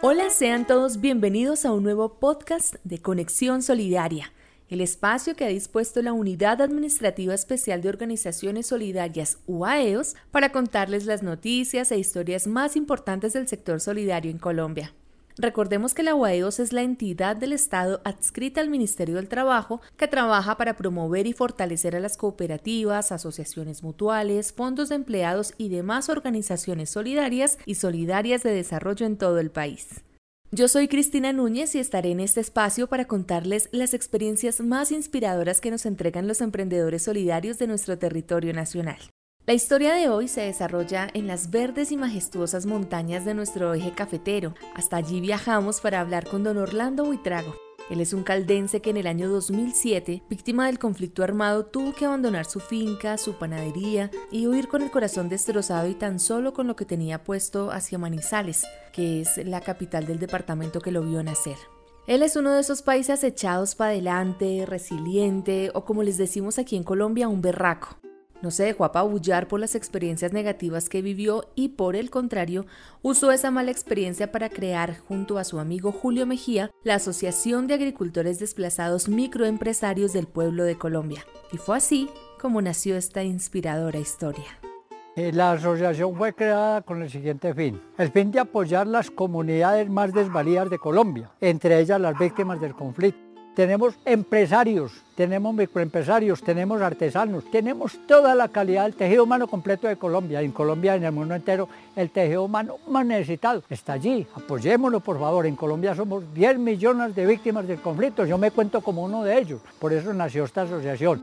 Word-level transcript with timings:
Hola, 0.00 0.30
sean 0.30 0.64
todos 0.64 1.00
bienvenidos 1.00 1.64
a 1.64 1.72
un 1.72 1.82
nuevo 1.82 2.20
podcast 2.20 2.76
de 2.84 3.02
Conexión 3.02 3.62
Solidaria, 3.62 4.32
el 4.68 4.80
espacio 4.80 5.34
que 5.34 5.44
ha 5.44 5.48
dispuesto 5.48 6.00
la 6.02 6.12
Unidad 6.12 6.62
Administrativa 6.62 7.34
Especial 7.34 7.82
de 7.82 7.88
Organizaciones 7.88 8.68
Solidarias 8.68 9.38
UAEOS 9.48 10.14
para 10.30 10.52
contarles 10.52 11.04
las 11.04 11.24
noticias 11.24 11.90
e 11.90 11.98
historias 11.98 12.46
más 12.46 12.76
importantes 12.76 13.32
del 13.32 13.48
sector 13.48 13.80
solidario 13.80 14.30
en 14.30 14.38
Colombia. 14.38 14.94
Recordemos 15.40 15.94
que 15.94 16.02
la 16.02 16.16
UAEOS 16.16 16.58
es 16.58 16.72
la 16.72 16.82
entidad 16.82 17.36
del 17.36 17.52
Estado 17.52 18.00
adscrita 18.04 18.60
al 18.60 18.70
Ministerio 18.70 19.14
del 19.16 19.28
Trabajo 19.28 19.80
que 19.96 20.08
trabaja 20.08 20.56
para 20.56 20.76
promover 20.76 21.28
y 21.28 21.32
fortalecer 21.32 21.94
a 21.94 22.00
las 22.00 22.16
cooperativas, 22.16 23.12
asociaciones 23.12 23.84
mutuales, 23.84 24.52
fondos 24.52 24.88
de 24.88 24.96
empleados 24.96 25.54
y 25.56 25.68
demás 25.68 26.08
organizaciones 26.08 26.90
solidarias 26.90 27.56
y 27.66 27.76
solidarias 27.76 28.42
de 28.42 28.50
desarrollo 28.50 29.06
en 29.06 29.16
todo 29.16 29.38
el 29.38 29.52
país. 29.52 30.02
Yo 30.50 30.66
soy 30.66 30.88
Cristina 30.88 31.32
Núñez 31.32 31.72
y 31.76 31.78
estaré 31.78 32.10
en 32.10 32.18
este 32.18 32.40
espacio 32.40 32.88
para 32.88 33.04
contarles 33.04 33.68
las 33.70 33.94
experiencias 33.94 34.60
más 34.60 34.90
inspiradoras 34.90 35.60
que 35.60 35.70
nos 35.70 35.86
entregan 35.86 36.26
los 36.26 36.40
emprendedores 36.40 37.04
solidarios 37.04 37.58
de 37.58 37.68
nuestro 37.68 37.96
territorio 37.96 38.52
nacional. 38.52 38.98
La 39.48 39.54
historia 39.54 39.94
de 39.94 40.10
hoy 40.10 40.28
se 40.28 40.42
desarrolla 40.42 41.08
en 41.14 41.26
las 41.26 41.50
verdes 41.50 41.90
y 41.90 41.96
majestuosas 41.96 42.66
montañas 42.66 43.24
de 43.24 43.32
nuestro 43.32 43.72
eje 43.72 43.92
cafetero. 43.92 44.54
Hasta 44.74 44.98
allí 44.98 45.22
viajamos 45.22 45.80
para 45.80 46.00
hablar 46.00 46.28
con 46.28 46.44
don 46.44 46.58
Orlando 46.58 47.06
Buitrago. 47.06 47.54
Él 47.88 48.02
es 48.02 48.12
un 48.12 48.24
caldense 48.24 48.82
que 48.82 48.90
en 48.90 48.98
el 48.98 49.06
año 49.06 49.30
2007, 49.30 50.22
víctima 50.28 50.66
del 50.66 50.78
conflicto 50.78 51.24
armado, 51.24 51.64
tuvo 51.64 51.94
que 51.94 52.04
abandonar 52.04 52.44
su 52.44 52.60
finca, 52.60 53.16
su 53.16 53.38
panadería 53.38 54.10
y 54.30 54.46
huir 54.46 54.68
con 54.68 54.82
el 54.82 54.90
corazón 54.90 55.30
destrozado 55.30 55.88
y 55.88 55.94
tan 55.94 56.20
solo 56.20 56.52
con 56.52 56.66
lo 56.66 56.76
que 56.76 56.84
tenía 56.84 57.24
puesto 57.24 57.70
hacia 57.70 57.96
Manizales, 57.96 58.66
que 58.92 59.22
es 59.22 59.38
la 59.46 59.62
capital 59.62 60.04
del 60.04 60.18
departamento 60.18 60.82
que 60.82 60.92
lo 60.92 61.00
vio 61.00 61.22
nacer. 61.22 61.56
Él 62.06 62.22
es 62.22 62.36
uno 62.36 62.52
de 62.52 62.60
esos 62.60 62.82
países 62.82 63.24
echados 63.24 63.74
para 63.74 63.92
adelante, 63.92 64.66
resiliente 64.66 65.70
o 65.72 65.86
como 65.86 66.02
les 66.02 66.18
decimos 66.18 66.58
aquí 66.58 66.76
en 66.76 66.84
Colombia, 66.84 67.28
un 67.28 67.40
berraco. 67.40 67.96
No 68.40 68.50
se 68.50 68.64
dejó 68.64 68.84
apabullar 68.84 69.48
por 69.48 69.58
las 69.58 69.74
experiencias 69.74 70.32
negativas 70.32 70.88
que 70.88 71.02
vivió 71.02 71.46
y 71.54 71.70
por 71.70 71.96
el 71.96 72.10
contrario, 72.10 72.66
usó 73.02 73.32
esa 73.32 73.50
mala 73.50 73.70
experiencia 73.72 74.30
para 74.30 74.48
crear, 74.48 74.98
junto 74.98 75.38
a 75.38 75.44
su 75.44 75.58
amigo 75.58 75.90
Julio 75.90 76.24
Mejía, 76.24 76.70
la 76.84 76.94
Asociación 76.94 77.66
de 77.66 77.74
Agricultores 77.74 78.38
Desplazados 78.38 79.08
Microempresarios 79.08 80.12
del 80.12 80.28
Pueblo 80.28 80.64
de 80.64 80.78
Colombia. 80.78 81.24
Y 81.52 81.56
fue 81.56 81.76
así 81.76 82.08
como 82.40 82.62
nació 82.62 82.96
esta 82.96 83.24
inspiradora 83.24 83.98
historia. 83.98 84.46
Eh, 85.16 85.32
la 85.32 85.50
asociación 85.50 86.14
fue 86.14 86.32
creada 86.32 86.80
con 86.82 87.02
el 87.02 87.10
siguiente 87.10 87.52
fin, 87.52 87.82
el 87.98 88.12
fin 88.12 88.30
de 88.30 88.38
apoyar 88.38 88.86
las 88.86 89.10
comunidades 89.10 89.90
más 89.90 90.14
desvalidas 90.14 90.70
de 90.70 90.78
Colombia, 90.78 91.32
entre 91.40 91.80
ellas 91.80 92.00
las 92.00 92.16
víctimas 92.16 92.60
del 92.60 92.74
conflicto 92.74 93.27
tenemos 93.58 93.96
empresarios, 94.04 94.92
tenemos 95.16 95.52
microempresarios, 95.52 96.40
tenemos 96.44 96.80
artesanos, 96.80 97.42
tenemos 97.50 97.98
toda 98.06 98.36
la 98.36 98.46
calidad 98.46 98.84
del 98.84 98.94
tejido 98.94 99.24
humano 99.24 99.48
completo 99.48 99.88
de 99.88 99.96
Colombia. 99.96 100.40
En 100.42 100.52
Colombia, 100.52 100.94
en 100.94 101.02
el 101.02 101.10
mundo 101.10 101.34
entero, 101.34 101.68
el 101.96 102.08
tejido 102.10 102.44
humano 102.44 102.76
más 102.86 103.04
necesitado 103.04 103.64
está 103.68 103.94
allí. 103.94 104.24
Apoyémoslo, 104.32 105.00
por 105.00 105.18
favor. 105.18 105.44
En 105.44 105.56
Colombia 105.56 105.92
somos 105.96 106.22
10 106.34 106.56
millones 106.60 107.16
de 107.16 107.26
víctimas 107.26 107.66
del 107.66 107.80
conflicto. 107.80 108.24
Yo 108.24 108.38
me 108.38 108.52
cuento 108.52 108.80
como 108.80 109.02
uno 109.02 109.24
de 109.24 109.36
ellos. 109.36 109.60
Por 109.80 109.92
eso 109.92 110.14
nació 110.14 110.44
esta 110.44 110.62
asociación. 110.62 111.20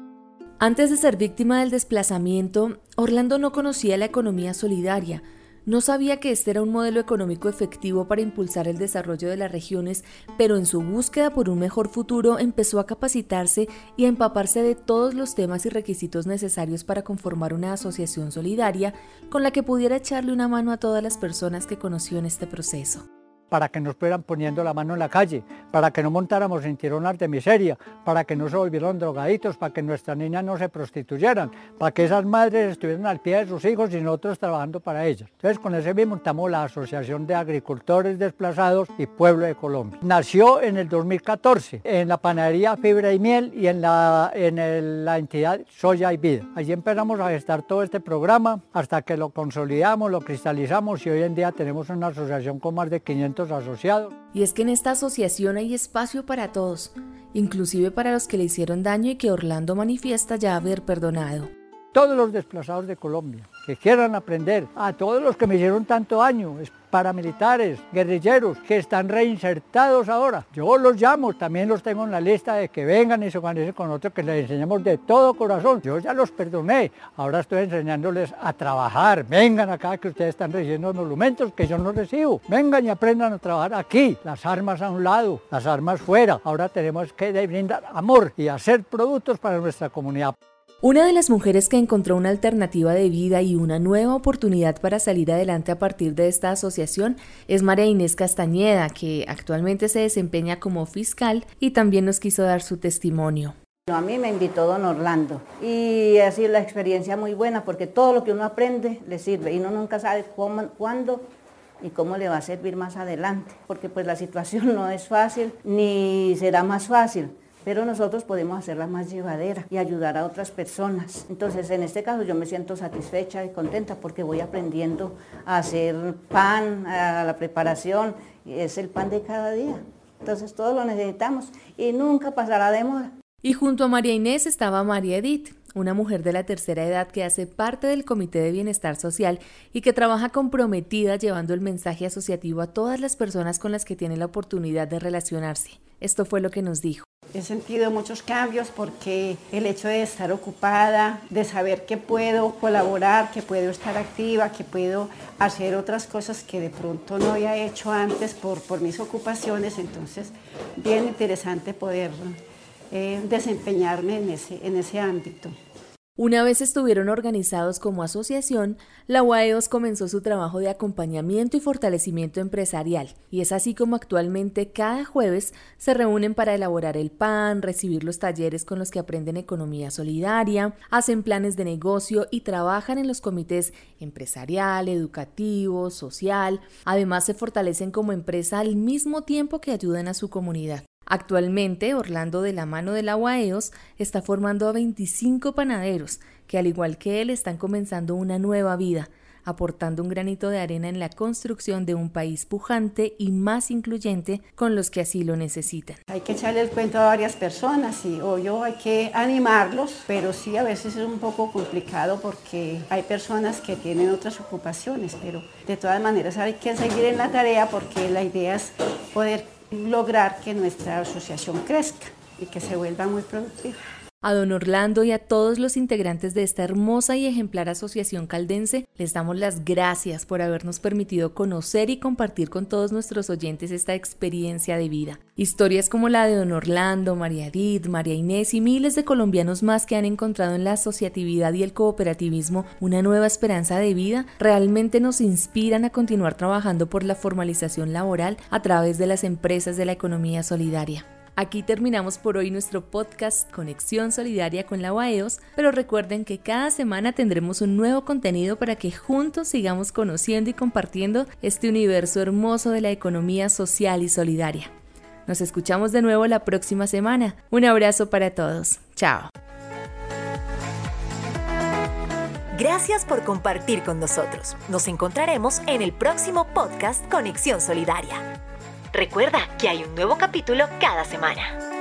Antes 0.60 0.90
de 0.90 0.98
ser 0.98 1.16
víctima 1.16 1.62
del 1.62 1.70
desplazamiento, 1.70 2.80
Orlando 2.98 3.38
no 3.38 3.54
conocía 3.54 3.96
la 3.96 4.04
economía 4.04 4.54
solidaria 4.54 5.24
no 5.66 5.82
sabía 5.82 6.20
que 6.20 6.32
este 6.32 6.52
era 6.52 6.62
un 6.62 6.72
modelo 6.72 7.00
económico 7.00 7.50
efectivo 7.50 8.08
para 8.08 8.22
impulsar 8.22 8.68
el 8.68 8.78
desarrollo 8.78 9.30
de 9.30 9.38
las 9.38 9.52
regiones, 9.52 10.04
pero 10.38 10.58
en 10.58 10.66
su 10.66 10.82
búsqueda 10.82 11.32
por 11.32 11.50
un 11.50 11.60
mejor 11.60 11.90
futuro 11.90 12.40
empezó 12.40 12.80
a 12.80 12.86
capacitarse 12.86 13.68
y 13.98 14.06
a 14.06 14.08
empaparse 14.08 14.62
de 14.62 14.76
todos 14.76 15.14
los 15.14 15.36
temas 15.36 15.66
y 15.66 15.70
requisitos 15.70 16.28
necesarios 16.28 16.84
para 16.84 17.04
conformar 17.04 17.54
una 17.54 17.74
asociación 17.74 18.32
solidaria 18.32 18.94
con 19.30 19.44
la 19.44 19.52
que 19.52 19.64
pudiera 19.64 19.98
echarle 19.98 20.32
una 20.32 20.48
mano 20.48 20.72
a 20.72 20.78
todas 20.78 21.02
las 21.02 21.18
personas 21.18 21.66
que 21.66 21.78
conoció 21.78 22.20
en 22.20 22.26
este 22.26 22.48
proceso 22.48 23.08
para 23.56 23.70
que 23.70 23.80
nos 23.80 23.96
fueran 23.96 24.22
poniendo 24.22 24.66
la 24.66 24.74
mano 24.74 24.96
en 24.96 25.00
la 25.00 25.08
calle, 25.08 25.42
para 25.72 25.90
que 25.90 26.04
no 26.04 26.12
montáramos 26.12 26.66
en 26.66 26.76
tironas 26.76 27.18
de 27.18 27.30
miseria, 27.30 27.78
para 28.04 28.26
que 28.26 28.36
no 28.36 28.50
se 28.50 28.58
volvieran 28.58 29.00
drogaditos, 29.00 29.56
para 29.56 29.72
que 29.74 29.82
nuestras 29.82 30.18
niñas 30.18 30.44
no 30.44 30.58
se 30.58 30.68
prostituyeran, 30.68 31.50
para 31.80 31.94
que 31.94 32.04
esas 32.04 32.26
madres 32.26 32.74
estuvieran 32.74 33.06
al 33.06 33.22
pie 33.22 33.38
de 33.38 33.48
sus 33.48 33.64
hijos 33.64 33.94
y 33.94 34.02
nosotros 34.02 34.40
trabajando 34.40 34.82
para 34.82 35.06
ellas. 35.06 35.30
Entonces 35.38 35.58
con 35.58 35.74
ese 35.74 35.94
mismo 35.94 36.16
montamos 36.16 36.52
la 36.52 36.64
Asociación 36.66 37.26
de 37.26 37.36
Agricultores 37.36 38.20
Desplazados 38.20 38.90
y 38.98 39.06
Pueblo 39.06 39.46
de 39.46 39.56
Colombia. 39.56 40.00
Nació 40.02 40.62
en 40.62 40.76
el 40.76 40.90
2014 40.90 41.80
en 41.86 42.10
la 42.10 42.18
panadería 42.18 42.76
Fibra 42.76 43.14
y 43.14 43.20
Miel 43.20 43.54
y 43.56 43.68
en 43.68 43.80
la, 43.80 44.34
en 44.36 45.06
la 45.06 45.18
entidad 45.18 45.62
Soya 45.70 46.12
y 46.12 46.18
Vida. 46.18 46.44
Allí 46.58 46.74
empezamos 46.74 47.22
a 47.22 47.30
gestar 47.30 47.62
todo 47.62 47.84
este 47.84 48.02
programa 48.02 48.60
hasta 48.74 49.02
que 49.04 49.16
lo 49.16 49.30
consolidamos, 49.30 50.12
lo 50.12 50.20
cristalizamos 50.20 51.06
y 51.06 51.10
hoy 51.10 51.24
en 51.24 51.36
día 51.36 51.54
tenemos 51.54 51.90
una 51.90 52.08
asociación 52.08 52.60
con 52.60 52.76
más 52.76 52.90
de 52.90 53.00
500 53.00 53.45
asociados. 53.52 54.14
Y 54.34 54.44
es 54.44 54.54
que 54.54 54.62
en 54.62 54.70
esta 54.70 54.92
asociación 54.92 55.58
hay 55.58 55.74
espacio 55.74 56.26
para 56.26 56.52
todos, 56.52 56.94
inclusive 57.34 57.92
para 57.92 58.12
los 58.12 58.28
que 58.28 58.38
le 58.38 58.46
hicieron 58.46 58.84
daño 58.84 59.12
y 59.12 59.16
que 59.16 59.32
Orlando 59.32 59.76
manifiesta 59.76 60.36
ya 60.36 60.56
haber 60.56 60.84
perdonado. 60.84 61.50
Todos 61.96 62.18
los 62.18 62.34
desplazados 62.34 62.88
de 62.88 62.98
Colombia 62.98 63.48
que 63.66 63.78
quieran 63.78 64.16
aprender, 64.16 64.68
a 64.76 64.92
todos 64.92 65.24
los 65.24 65.38
que 65.38 65.48
me 65.48 65.56
hicieron 65.56 65.86
tanto 65.86 66.18
daño, 66.18 66.58
paramilitares, 66.90 67.80
guerrilleros 67.94 68.58
que 68.68 68.80
están 68.80 69.08
reinsertados 69.08 70.10
ahora. 70.10 70.46
Yo 70.52 70.78
los 70.78 71.02
llamo, 71.02 71.36
también 71.36 71.70
los 71.70 71.82
tengo 71.82 72.04
en 72.04 72.12
la 72.12 72.20
lista 72.20 72.56
de 72.56 72.68
que 72.68 72.84
vengan 72.84 73.24
y 73.24 73.32
se 73.32 73.38
organicen 73.38 73.72
con 73.72 73.88
nosotros, 73.88 74.12
que 74.12 74.24
les 74.24 74.42
enseñamos 74.42 74.84
de 74.84 74.98
todo 74.98 75.36
corazón. 75.36 75.82
Yo 75.84 75.98
ya 76.00 76.12
los 76.12 76.32
perdoné, 76.32 76.92
ahora 77.16 77.40
estoy 77.40 77.64
enseñándoles 77.64 78.36
a 78.42 78.52
trabajar. 78.52 79.24
Vengan 79.24 79.70
acá 79.70 79.98
que 79.98 80.10
ustedes 80.10 80.32
están 80.32 80.52
recibiendo 80.52 80.94
monumentos 80.94 81.54
que 81.54 81.66
yo 81.66 81.78
no 81.78 81.94
recibo. 81.94 82.42
Vengan 82.50 82.86
y 82.86 82.90
aprendan 82.90 83.32
a 83.32 83.38
trabajar 83.38 83.74
aquí. 83.74 84.18
Las 84.26 84.46
armas 84.46 84.82
a 84.82 84.90
un 84.90 85.02
lado, 85.02 85.44
las 85.50 85.66
armas 85.66 86.02
fuera. 86.02 86.42
Ahora 86.44 86.68
tenemos 86.68 87.14
que 87.14 87.32
brindar 87.48 87.86
amor 87.94 88.34
y 88.36 88.50
hacer 88.50 88.84
productos 88.84 89.40
para 89.40 89.60
nuestra 89.60 89.88
comunidad. 89.88 90.36
Una 90.82 91.06
de 91.06 91.14
las 91.14 91.30
mujeres 91.30 91.70
que 91.70 91.78
encontró 91.78 92.18
una 92.18 92.30
alternativa 92.30 92.94
de 92.94 93.10
vida 93.10 93.42
y 93.42 93.56
una 93.56 93.80
nueva 93.80 94.14
oportunidad 94.14 94.82
para 94.82 95.00
salir 95.00 95.32
adelante 95.32 95.72
a 95.72 95.80
partir 95.80 96.16
de 96.16 96.28
esta 96.28 96.52
asociación 96.52 97.16
es 97.48 97.64
María 97.64 97.86
Inés 97.86 98.18
Castañeda, 98.18 98.90
que 98.90 99.26
actualmente 99.30 99.88
se 99.88 100.00
desempeña 100.00 100.60
como 100.60 100.86
fiscal 100.86 101.46
y 101.62 101.72
también 101.72 102.04
nos 102.04 102.20
quiso 102.20 102.44
dar 102.44 102.62
su 102.62 102.78
testimonio. 102.78 103.56
A 103.90 104.02
mí 104.02 104.18
me 104.18 104.30
invitó 104.30 104.68
don 104.68 104.84
Orlando 104.84 105.42
y 105.62 106.18
ha 106.18 106.32
sido 106.32 106.50
la 106.50 106.60
experiencia 106.60 107.16
muy 107.16 107.34
buena 107.34 107.64
porque 107.64 107.88
todo 107.88 108.12
lo 108.12 108.26
que 108.26 108.34
uno 108.34 108.44
aprende 108.44 109.00
le 109.08 109.18
sirve 109.18 109.54
y 109.54 109.60
uno 109.60 109.72
nunca 109.72 110.00
sabe 110.00 110.26
cuándo 110.26 111.22
y 111.82 111.90
cómo 111.90 112.18
le 112.18 112.28
va 112.28 112.38
a 112.38 112.42
servir 112.42 112.76
más 112.76 112.98
adelante, 112.98 113.54
porque 113.66 113.88
pues 113.88 114.06
la 114.06 114.18
situación 114.18 114.76
no 114.76 114.90
es 114.90 115.08
fácil 115.08 115.54
ni 115.64 116.36
será 116.38 116.64
más 116.64 116.88
fácil 116.88 117.30
pero 117.66 117.84
nosotros 117.84 118.24
podemos 118.24 118.60
hacerla 118.60 118.86
más 118.86 119.12
llevadera 119.12 119.66
y 119.72 119.78
ayudar 119.78 120.18
a 120.18 120.26
otras 120.26 120.52
personas. 120.52 121.26
Entonces, 121.30 121.70
en 121.72 121.82
este 121.82 122.04
caso 122.04 122.24
yo 122.24 122.36
me 122.36 122.46
siento 122.46 122.78
satisfecha 122.78 123.44
y 123.44 123.50
contenta 123.50 123.96
porque 123.96 124.24
voy 124.24 124.40
aprendiendo 124.40 125.18
a 125.46 125.58
hacer 125.58 126.14
pan, 126.30 126.86
a 126.86 127.24
la 127.24 127.36
preparación, 127.38 128.16
es 128.46 128.78
el 128.78 128.88
pan 128.88 129.10
de 129.10 129.24
cada 129.24 129.52
día. 129.52 129.82
Entonces, 130.20 130.54
todo 130.54 130.74
lo 130.74 130.86
necesitamos 130.86 131.52
y 131.76 131.92
nunca 131.92 132.32
pasará 132.32 132.72
de 132.72 132.84
moda. 132.84 133.12
Y 133.42 133.54
junto 133.54 133.84
a 133.84 133.88
María 133.88 134.14
Inés 134.14 134.46
estaba 134.46 134.84
María 134.84 135.18
Edith, 135.18 135.56
una 135.76 135.94
mujer 135.94 136.24
de 136.24 136.34
la 136.34 136.46
tercera 136.46 136.86
edad 136.86 137.08
que 137.10 137.24
hace 137.24 137.46
parte 137.48 137.88
del 137.88 138.06
Comité 138.06 138.40
de 138.40 138.52
Bienestar 138.52 138.96
Social 138.96 139.40
y 139.74 139.82
que 139.82 139.94
trabaja 139.94 140.30
comprometida 140.30 141.18
llevando 141.18 141.54
el 141.54 141.62
mensaje 141.62 142.06
asociativo 142.06 142.62
a 142.62 142.68
todas 142.74 143.00
las 143.00 143.16
personas 143.16 143.60
con 143.60 143.72
las 143.72 143.86
que 143.86 143.96
tiene 143.96 144.18
la 144.18 144.26
oportunidad 144.26 144.88
de 144.88 145.00
relacionarse. 145.00 145.80
Esto 146.00 146.26
fue 146.26 146.42
lo 146.42 146.50
que 146.50 146.62
nos 146.62 146.82
dijo. 146.82 147.06
He 147.36 147.42
sentido 147.42 147.92
muchos 147.92 148.22
cambios 148.22 148.70
porque 148.70 149.38
el 149.52 149.66
hecho 149.66 149.90
de 149.90 150.02
estar 150.02 150.32
ocupada, 150.32 151.22
de 151.30 151.44
saber 151.44 151.86
que 151.86 151.98
puedo 151.98 152.56
colaborar, 152.56 153.32
que 153.32 153.42
puedo 153.42 153.70
estar 153.70 153.98
activa, 153.98 154.54
que 154.54 154.64
puedo 154.64 155.10
hacer 155.38 155.76
otras 155.76 156.08
cosas 156.08 156.44
que 156.44 156.62
de 156.62 156.70
pronto 156.70 157.20
no 157.20 157.34
había 157.34 157.58
hecho 157.58 157.92
antes 157.92 158.34
por, 158.34 158.80
mis 158.80 159.00
ocupaciones, 159.02 159.78
entonces 159.80 160.30
bien 160.78 161.06
interesante 161.06 161.74
poder 161.74 162.12
eh, 162.92 163.22
desempeñarme 163.28 164.18
en 164.18 164.30
ese, 164.30 164.66
en 164.66 164.78
ese 164.78 165.00
ámbito. 165.00 165.50
Una 166.18 166.44
vez 166.44 166.62
estuvieron 166.62 167.10
organizados 167.10 167.78
como 167.80 168.02
asociación, 168.02 168.78
la 169.06 169.22
UAEOS 169.22 169.68
comenzó 169.68 170.08
su 170.08 170.22
trabajo 170.22 170.60
de 170.60 170.70
acompañamiento 170.70 171.58
y 171.58 171.60
fortalecimiento 171.60 172.40
empresarial, 172.40 173.16
y 173.30 173.42
es 173.42 173.52
así 173.52 173.76
como 173.76 173.98
actualmente 173.98 174.72
cada 174.72 175.04
jueves 175.04 175.54
se 175.78 175.94
reúnen 175.94 176.34
para 176.34 176.56
elaborar 176.56 176.96
el 176.96 177.12
PAN, 177.12 177.62
recibir 177.62 178.06
los 178.06 178.18
talleres 178.18 178.64
con 178.64 178.80
los 178.80 178.92
que 178.92 179.00
aprenden 179.00 179.36
economía 179.36 179.92
solidaria, 179.92 180.74
hacen 180.90 181.22
planes 181.22 181.58
de 181.58 181.66
negocio 181.66 182.28
y 182.32 182.42
trabajan 182.42 182.98
en 182.98 183.10
los 183.10 183.20
comités 183.20 183.74
empresarial, 184.00 184.88
educativo, 184.88 185.90
social. 185.90 186.62
Además 186.86 187.26
se 187.26 187.34
fortalecen 187.34 187.92
como 187.92 188.14
empresa 188.14 188.60
al 188.60 188.78
mismo 188.78 189.24
tiempo 189.24 189.60
que 189.60 189.72
ayudan 189.72 190.08
a 190.08 190.14
su 190.14 190.30
comunidad. 190.30 190.86
Actualmente, 191.06 191.94
Orlando, 191.94 192.42
de 192.42 192.54
la 192.54 192.66
mano 192.66 192.92
de 192.94 193.04
la 193.04 193.16
UAEOS, 193.16 193.72
está 193.98 194.22
formando 194.22 194.68
a 194.68 194.72
25 194.72 195.54
panaderos 195.54 196.20
que, 196.48 196.58
al 196.58 196.68
igual 196.68 196.98
que 196.98 197.22
él, 197.22 197.30
están 197.30 197.58
comenzando 197.58 198.16
una 198.16 198.40
nueva 198.40 198.76
vida, 198.76 199.10
aportando 199.44 200.02
un 200.02 200.10
granito 200.10 200.50
de 200.50 200.60
arena 200.60 200.90
en 200.90 201.00
la 201.00 201.10
construcción 201.10 201.86
de 201.86 201.94
un 201.94 202.10
país 202.10 202.46
pujante 202.46 203.16
y 203.20 203.32
más 203.32 203.70
incluyente 203.70 204.42
con 204.56 204.76
los 204.76 204.90
que 204.90 205.02
así 205.02 205.24
lo 205.24 205.36
necesitan. 205.36 205.98
Hay 206.08 206.22
que 206.22 206.32
echarle 206.32 206.62
el 206.62 206.70
cuento 206.70 207.00
a 207.00 207.06
varias 207.06 207.36
personas 207.36 208.04
y 208.06 208.20
obvio 208.22 208.64
hay 208.64 208.74
que 208.74 209.12
animarlos, 209.14 210.04
pero 210.08 210.34
sí 210.34 210.58
a 210.58 210.64
veces 210.64 210.96
es 210.96 211.06
un 211.06 211.20
poco 211.20 211.52
complicado 211.52 212.20
porque 212.20 212.82
hay 212.90 213.04
personas 213.04 213.62
que 213.62 213.76
tienen 213.76 214.10
otras 214.10 214.40
ocupaciones, 214.40 215.16
pero 215.22 215.44
de 215.68 215.78
todas 215.78 216.02
maneras 216.02 216.38
hay 216.38 216.54
que 216.54 216.76
seguir 216.76 217.06
en 217.06 217.18
la 217.18 217.32
tarea 217.32 217.70
porque 217.70 218.10
la 218.10 218.24
idea 218.24 218.56
es 218.56 218.72
poder 219.14 219.55
lograr 219.72 220.40
que 220.42 220.54
nuestra 220.54 221.00
asociación 221.00 221.60
crezca 221.66 222.08
y 222.40 222.46
que 222.46 222.60
se 222.60 222.76
vuelva 222.76 223.08
muy 223.08 223.22
productiva. 223.22 223.78
A 224.28 224.34
don 224.34 224.52
Orlando 224.54 225.04
y 225.04 225.12
a 225.12 225.20
todos 225.20 225.60
los 225.60 225.78
integrantes 225.78 226.34
de 226.34 226.42
esta 226.42 226.64
hermosa 226.64 227.16
y 227.16 227.28
ejemplar 227.28 227.70
asociación 227.70 228.26
caldense 228.26 228.88
les 228.98 229.14
damos 229.14 229.38
las 229.38 229.64
gracias 229.64 230.26
por 230.26 230.42
habernos 230.42 230.80
permitido 230.80 231.36
conocer 231.36 231.92
y 231.92 231.98
compartir 231.98 232.50
con 232.50 232.66
todos 232.66 232.92
nuestros 232.92 233.30
oyentes 233.30 233.70
esta 233.70 233.94
experiencia 233.94 234.78
de 234.78 234.90
vida. 234.90 235.20
Historias 235.36 235.90
como 235.90 236.10
la 236.10 236.26
de 236.26 236.38
don 236.38 236.54
Orlando, 236.54 237.16
María 237.16 237.46
Edith, 237.46 237.86
María 237.86 238.16
Inés 238.16 238.56
y 238.56 238.62
miles 238.62 238.96
de 238.96 239.06
colombianos 239.06 239.62
más 239.62 239.86
que 239.86 239.96
han 239.96 240.06
encontrado 240.06 240.56
en 240.56 240.64
la 240.64 240.72
asociatividad 240.72 241.54
y 241.54 241.62
el 241.62 241.74
cooperativismo 241.74 242.66
una 242.80 243.04
nueva 243.04 243.28
esperanza 243.28 243.78
de 243.78 243.94
vida 243.94 244.26
realmente 244.40 245.00
nos 245.00 245.22
inspiran 245.22 245.86
a 245.86 245.92
continuar 245.92 246.34
trabajando 246.34 246.90
por 246.90 247.04
la 247.04 247.14
formalización 247.14 247.94
laboral 247.94 248.38
a 248.50 248.64
través 248.64 248.98
de 248.98 249.06
las 249.06 249.24
empresas 249.24 249.78
de 249.78 249.86
la 249.86 249.92
economía 249.92 250.42
solidaria. 250.42 251.06
Aquí 251.38 251.64
terminamos 251.64 252.18
por 252.18 252.38
hoy 252.38 252.50
nuestro 252.50 252.90
podcast 252.90 253.52
Conexión 253.52 254.14
Solidaria 254.14 254.66
con 254.66 254.82
la 254.82 254.94
UAEOS, 254.94 255.42
pero 255.54 255.72
recuerden 255.72 256.24
que 256.24 256.38
cada 256.38 256.72
semana 256.72 257.12
tendremos 257.12 257.60
un 257.60 257.76
nuevo 257.76 258.06
contenido 258.06 258.56
para 258.56 258.78
que 258.78 258.94
juntos 258.94 259.50
sigamos 259.50 259.92
conociendo 259.92 260.50
y 260.50 260.54
compartiendo 260.54 261.26
este 261.42 261.68
universo 261.68 262.22
hermoso 262.22 262.72
de 262.72 262.80
la 262.80 262.92
economía 262.92 263.50
social 263.50 264.02
y 264.02 264.08
solidaria. 264.08 264.72
Nos 265.28 265.42
escuchamos 265.42 265.92
de 265.92 266.02
nuevo 266.02 266.26
la 266.26 266.46
próxima 266.46 266.88
semana. 266.88 267.36
Un 267.50 267.66
abrazo 267.66 268.10
para 268.10 268.32
todos. 268.32 268.80
Chao. 268.96 269.30
Gracias 272.58 273.04
por 273.04 273.26
compartir 273.26 273.84
con 273.84 274.00
nosotros. 274.00 274.56
Nos 274.70 274.88
encontraremos 274.88 275.60
en 275.68 275.82
el 275.82 275.92
próximo 275.92 276.48
podcast 276.54 277.06
Conexión 277.12 277.60
Solidaria. 277.60 278.55
Recuerda 278.96 279.40
que 279.60 279.68
hay 279.68 279.84
un 279.84 279.94
nuevo 279.94 280.18
capítulo 280.18 280.70
cada 280.80 281.04
semana. 281.04 281.75